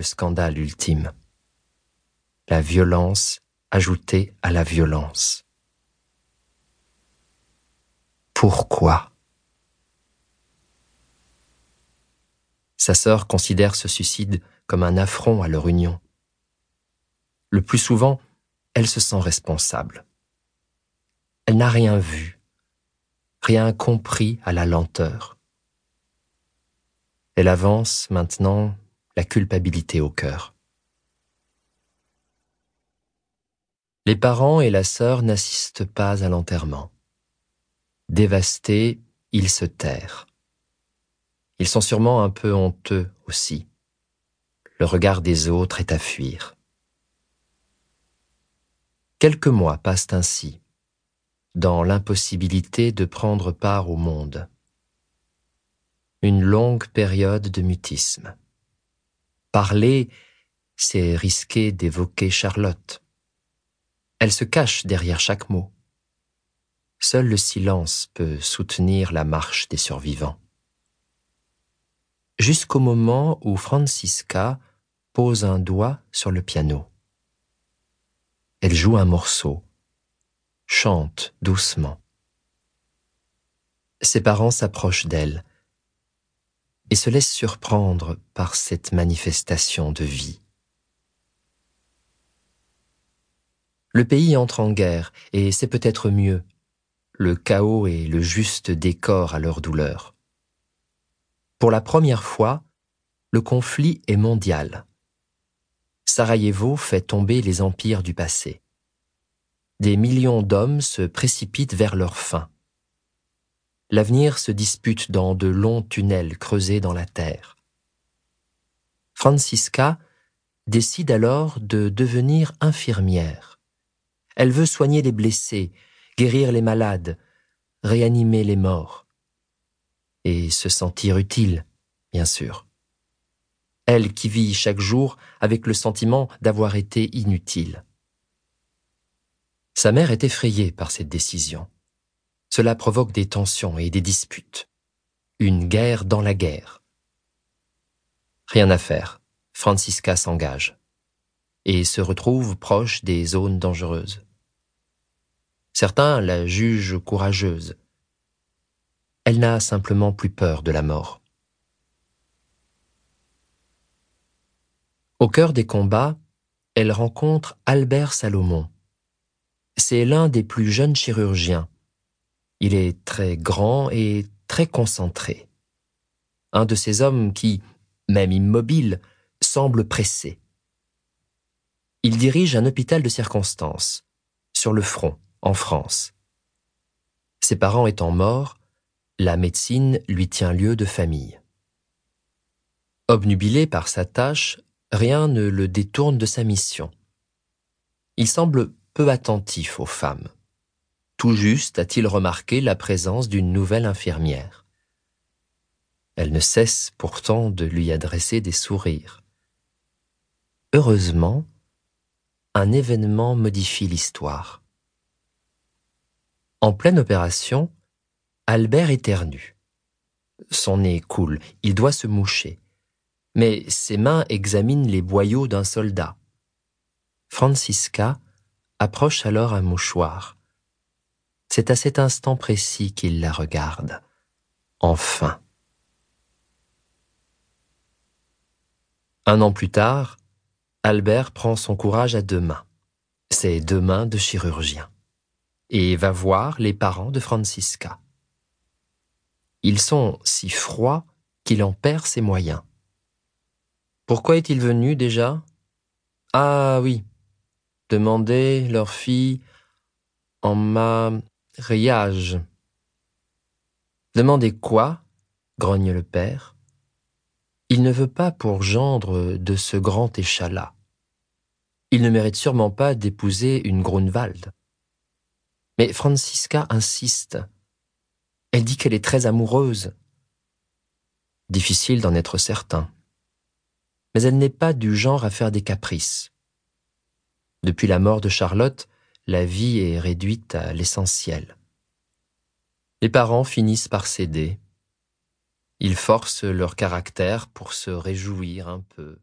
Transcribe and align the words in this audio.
le 0.00 0.04
scandale 0.04 0.56
ultime. 0.56 1.12
La 2.48 2.62
violence 2.62 3.40
ajoutée 3.70 4.34
à 4.40 4.50
la 4.50 4.64
violence. 4.64 5.44
Pourquoi? 8.32 9.12
Sa 12.78 12.94
sœur 12.94 13.26
considère 13.26 13.74
ce 13.74 13.88
suicide 13.88 14.42
comme 14.66 14.84
un 14.84 14.96
affront 14.96 15.42
à 15.42 15.48
leur 15.48 15.68
union. 15.68 16.00
Le 17.50 17.60
plus 17.60 17.76
souvent, 17.76 18.22
elle 18.72 18.88
se 18.88 19.00
sent 19.00 19.20
responsable. 19.20 20.06
Elle 21.44 21.58
n'a 21.58 21.68
rien 21.68 21.98
vu, 21.98 22.40
rien 23.42 23.74
compris 23.74 24.40
à 24.44 24.54
la 24.54 24.64
lenteur. 24.64 25.36
Elle 27.36 27.48
avance 27.48 28.08
maintenant 28.08 28.74
la 29.16 29.24
culpabilité 29.24 30.00
au 30.00 30.10
cœur. 30.10 30.54
Les 34.06 34.16
parents 34.16 34.60
et 34.60 34.70
la 34.70 34.84
sœur 34.84 35.22
n'assistent 35.22 35.84
pas 35.84 36.24
à 36.24 36.28
l'enterrement. 36.28 36.90
Dévastés, 38.08 39.00
ils 39.32 39.50
se 39.50 39.64
terrent. 39.64 40.26
Ils 41.58 41.68
sont 41.68 41.80
sûrement 41.80 42.24
un 42.24 42.30
peu 42.30 42.52
honteux 42.52 43.10
aussi. 43.26 43.66
Le 44.78 44.86
regard 44.86 45.20
des 45.20 45.48
autres 45.48 45.80
est 45.80 45.92
à 45.92 45.98
fuir. 45.98 46.56
Quelques 49.18 49.48
mois 49.48 49.76
passent 49.76 50.12
ainsi, 50.12 50.60
dans 51.54 51.82
l'impossibilité 51.82 52.90
de 52.90 53.04
prendre 53.04 53.52
part 53.52 53.90
au 53.90 53.96
monde. 53.96 54.48
Une 56.22 56.42
longue 56.42 56.88
période 56.88 57.48
de 57.48 57.62
mutisme. 57.62 58.34
Parler, 59.52 60.08
c'est 60.76 61.16
risquer 61.16 61.72
d'évoquer 61.72 62.30
Charlotte. 62.30 63.02
Elle 64.18 64.32
se 64.32 64.44
cache 64.44 64.86
derrière 64.86 65.20
chaque 65.20 65.50
mot. 65.50 65.72
Seul 66.98 67.26
le 67.26 67.36
silence 67.36 68.10
peut 68.14 68.40
soutenir 68.40 69.12
la 69.12 69.24
marche 69.24 69.68
des 69.68 69.76
survivants 69.76 70.38
jusqu'au 72.40 72.78
moment 72.78 73.38
où 73.42 73.54
Francisca 73.58 74.58
pose 75.12 75.44
un 75.44 75.58
doigt 75.58 76.00
sur 76.10 76.30
le 76.30 76.40
piano. 76.40 76.90
Elle 78.62 78.74
joue 78.74 78.96
un 78.96 79.04
morceau, 79.04 79.62
chante 80.64 81.34
doucement. 81.42 82.00
Ses 84.00 84.22
parents 84.22 84.50
s'approchent 84.50 85.04
d'elle 85.04 85.44
et 86.90 86.96
se 86.96 87.08
laissent 87.08 87.32
surprendre 87.32 88.18
par 88.34 88.54
cette 88.54 88.92
manifestation 88.92 89.92
de 89.92 90.04
vie. 90.04 90.40
Le 93.92 94.04
pays 94.04 94.36
entre 94.36 94.60
en 94.60 94.70
guerre 94.70 95.12
et 95.32 95.50
c'est 95.52 95.66
peut-être 95.66 96.10
mieux. 96.10 96.42
Le 97.12 97.34
chaos 97.34 97.86
est 97.86 98.06
le 98.06 98.20
juste 98.20 98.70
décor 98.70 99.34
à 99.34 99.38
leur 99.38 99.60
douleur. 99.60 100.14
Pour 101.58 101.70
la 101.70 101.80
première 101.80 102.22
fois, 102.22 102.62
le 103.30 103.40
conflit 103.40 104.00
est 104.06 104.16
mondial. 104.16 104.86
Sarajevo 106.04 106.76
fait 106.76 107.02
tomber 107.02 107.42
les 107.42 107.62
empires 107.62 108.02
du 108.02 108.14
passé. 108.14 108.62
Des 109.78 109.96
millions 109.96 110.42
d'hommes 110.42 110.80
se 110.80 111.02
précipitent 111.02 111.74
vers 111.74 111.96
leur 111.96 112.16
fin. 112.16 112.48
L'avenir 113.92 114.38
se 114.38 114.52
dispute 114.52 115.10
dans 115.10 115.34
de 115.34 115.48
longs 115.48 115.82
tunnels 115.82 116.38
creusés 116.38 116.80
dans 116.80 116.92
la 116.92 117.06
terre. 117.06 117.56
Francisca 119.14 119.98
décide 120.68 121.10
alors 121.10 121.58
de 121.60 121.88
devenir 121.88 122.52
infirmière. 122.60 123.58
Elle 124.36 124.52
veut 124.52 124.66
soigner 124.66 125.02
les 125.02 125.10
blessés, 125.10 125.72
guérir 126.16 126.52
les 126.52 126.62
malades, 126.62 127.18
réanimer 127.82 128.44
les 128.44 128.56
morts 128.56 129.06
et 130.24 130.50
se 130.50 130.68
sentir 130.68 131.18
utile, 131.18 131.64
bien 132.12 132.24
sûr. 132.24 132.68
Elle 133.86 134.14
qui 134.14 134.28
vit 134.28 134.54
chaque 134.54 134.78
jour 134.78 135.16
avec 135.40 135.66
le 135.66 135.74
sentiment 135.74 136.28
d'avoir 136.40 136.76
été 136.76 137.16
inutile. 137.16 137.84
Sa 139.74 139.90
mère 139.90 140.12
est 140.12 140.22
effrayée 140.22 140.70
par 140.70 140.92
cette 140.92 141.08
décision. 141.08 141.66
Cela 142.50 142.74
provoque 142.74 143.12
des 143.12 143.28
tensions 143.28 143.78
et 143.78 143.90
des 143.90 144.00
disputes. 144.00 144.68
Une 145.38 145.68
guerre 145.68 146.04
dans 146.04 146.20
la 146.20 146.34
guerre. 146.34 146.82
Rien 148.48 148.68
à 148.70 148.78
faire. 148.78 149.20
Francisca 149.52 150.16
s'engage 150.16 150.76
et 151.64 151.84
se 151.84 152.00
retrouve 152.00 152.56
proche 152.56 153.04
des 153.04 153.24
zones 153.24 153.58
dangereuses. 153.58 154.24
Certains 155.72 156.20
la 156.20 156.46
jugent 156.46 156.98
courageuse, 156.98 157.76
elle 159.24 159.38
n'a 159.38 159.60
simplement 159.60 160.12
plus 160.12 160.30
peur 160.30 160.62
de 160.62 160.72
la 160.72 160.82
mort. 160.82 161.20
Au 165.18 165.28
cœur 165.28 165.52
des 165.52 165.66
combats, 165.66 166.18
elle 166.74 166.90
rencontre 166.90 167.58
Albert 167.66 168.14
Salomon. 168.14 168.68
C'est 169.76 170.04
l'un 170.04 170.28
des 170.28 170.42
plus 170.42 170.70
jeunes 170.70 170.96
chirurgiens. 170.96 171.68
Il 172.60 172.74
est 172.74 173.04
très 173.04 173.36
grand 173.36 173.90
et 173.90 174.26
très 174.46 174.66
concentré. 174.66 175.48
Un 176.52 176.66
de 176.66 176.74
ces 176.74 177.00
hommes 177.00 177.32
qui, 177.32 177.62
même 178.08 178.32
immobile, 178.32 179.00
semble 179.42 179.88
pressé. 179.88 180.38
Il 182.02 182.18
dirige 182.18 182.56
un 182.56 182.66
hôpital 182.66 183.02
de 183.02 183.08
circonstance, 183.08 184.04
sur 184.52 184.72
le 184.72 184.82
front, 184.82 185.18
en 185.42 185.54
France. 185.54 186.12
Ses 187.42 187.56
parents 187.56 187.86
étant 187.86 188.10
morts, 188.10 188.58
la 189.18 189.36
médecine 189.36 190.00
lui 190.08 190.28
tient 190.28 190.52
lieu 190.52 190.76
de 190.76 190.84
famille. 190.84 191.40
Obnubilé 193.08 193.66
par 193.66 193.88
sa 193.88 194.04
tâche, 194.04 194.60
rien 194.92 195.28
ne 195.28 195.48
le 195.48 195.68
détourne 195.68 196.18
de 196.18 196.26
sa 196.26 196.44
mission. 196.44 196.90
Il 198.16 198.28
semble 198.28 198.72
peu 198.94 199.08
attentif 199.08 199.80
aux 199.80 199.86
femmes. 199.86 200.28
Tout 201.20 201.36
juste 201.36 201.78
a-t-il 201.78 202.06
remarqué 202.06 202.62
la 202.62 202.74
présence 202.74 203.28
d'une 203.28 203.52
nouvelle 203.52 203.84
infirmière. 203.84 204.64
Elle 206.16 206.32
ne 206.32 206.40
cesse 206.40 206.92
pourtant 206.96 207.50
de 207.50 207.66
lui 207.66 207.92
adresser 207.92 208.40
des 208.40 208.52
sourires. 208.52 209.22
Heureusement, 210.72 211.44
un 212.54 212.72
événement 212.72 213.36
modifie 213.36 213.86
l'histoire. 213.86 214.62
En 216.62 216.72
pleine 216.72 216.98
opération, 216.98 217.70
Albert 218.46 218.88
éternue. 218.88 219.58
Son 220.50 220.78
nez 220.78 221.02
coule, 221.02 221.38
il 221.62 221.74
doit 221.74 221.92
se 221.92 222.06
moucher. 222.06 222.62
Mais 223.34 223.68
ses 223.68 223.98
mains 223.98 224.24
examinent 224.30 224.88
les 224.88 225.02
boyaux 225.02 225.48
d'un 225.48 225.64
soldat. 225.64 226.16
Francisca 227.28 228.18
approche 228.78 229.26
alors 229.26 229.52
un 229.52 229.60
mouchoir. 229.60 230.39
C'est 231.52 231.70
à 231.70 231.76
cet 231.76 231.98
instant 231.98 232.36
précis 232.36 232.92
qu'il 232.94 233.20
la 233.20 233.32
regarde. 233.32 234.00
Enfin. 234.78 235.40
Un 239.26 239.40
an 239.40 239.52
plus 239.52 239.70
tard, 239.70 240.16
Albert 240.84 241.32
prend 241.32 241.56
son 241.56 241.76
courage 241.76 242.14
à 242.14 242.22
deux 242.22 242.40
mains, 242.40 242.64
ses 243.32 243.60
deux 243.60 243.80
mains 243.80 244.06
de 244.06 244.16
chirurgien, 244.16 244.88
et 245.70 245.96
va 245.96 246.12
voir 246.12 246.60
les 246.60 246.72
parents 246.72 247.10
de 247.10 247.20
Francisca. 247.20 247.98
Ils 249.62 249.80
sont 249.80 250.20
si 250.24 250.48
froids 250.48 251.04
qu'il 251.44 251.62
en 251.64 251.72
perd 251.72 252.06
ses 252.06 252.20
moyens. 252.20 252.62
Pourquoi 254.06 254.36
est-il 254.36 254.60
venu 254.60 254.96
déjà? 254.96 255.42
Ah 256.32 256.78
oui, 256.80 257.04
demander 257.88 258.68
leur 258.68 258.90
fille 258.90 259.40
en 260.42 260.54
mariage. 261.60 262.40
Demandez 264.14 264.56
quoi 264.56 265.04
grogne 265.58 265.92
le 265.92 266.02
père? 266.02 266.56
Il 267.68 267.82
ne 267.82 267.92
veut 267.92 268.08
pas 268.08 268.32
pour 268.32 268.62
gendre 268.62 269.36
de 269.36 269.56
ce 269.56 269.76
grand 269.76 270.18
échalas. 270.18 270.72
Il 271.90 272.00
ne 272.00 272.08
mérite 272.08 272.36
sûrement 272.36 272.70
pas 272.70 272.94
d'épouser 272.94 273.60
une 273.68 273.82
Grunwald. 273.82 274.52
Mais 275.76 275.92
Francisca 275.92 276.66
insiste. 276.70 277.38
Elle 278.52 278.64
dit 278.64 278.78
qu'elle 278.78 278.94
est 278.94 279.04
très 279.04 279.26
amoureuse. 279.26 279.94
Difficile 281.50 282.00
d'en 282.00 282.14
être 282.14 282.38
certain. 282.38 282.90
Mais 284.14 284.22
elle 284.22 284.38
n'est 284.38 284.48
pas 284.48 284.72
du 284.72 284.96
genre 284.96 285.26
à 285.26 285.30
faire 285.30 285.52
des 285.52 285.62
caprices. 285.62 286.32
Depuis 287.62 287.86
la 287.86 287.98
mort 287.98 288.22
de 288.22 288.30
Charlotte, 288.30 288.88
la 289.26 289.44
vie 289.44 289.78
est 289.80 289.98
réduite 289.98 290.54
à 290.54 290.72
l'essentiel. 290.72 291.56
Les 293.02 293.08
parents 293.08 293.44
finissent 293.44 293.88
par 293.88 294.06
céder. 294.06 294.58
Ils 295.78 295.96
forcent 295.96 296.44
leur 296.44 296.76
caractère 296.76 297.48
pour 297.48 297.72
se 297.72 297.90
réjouir 297.90 298.68
un 298.68 298.80
peu. 298.80 299.18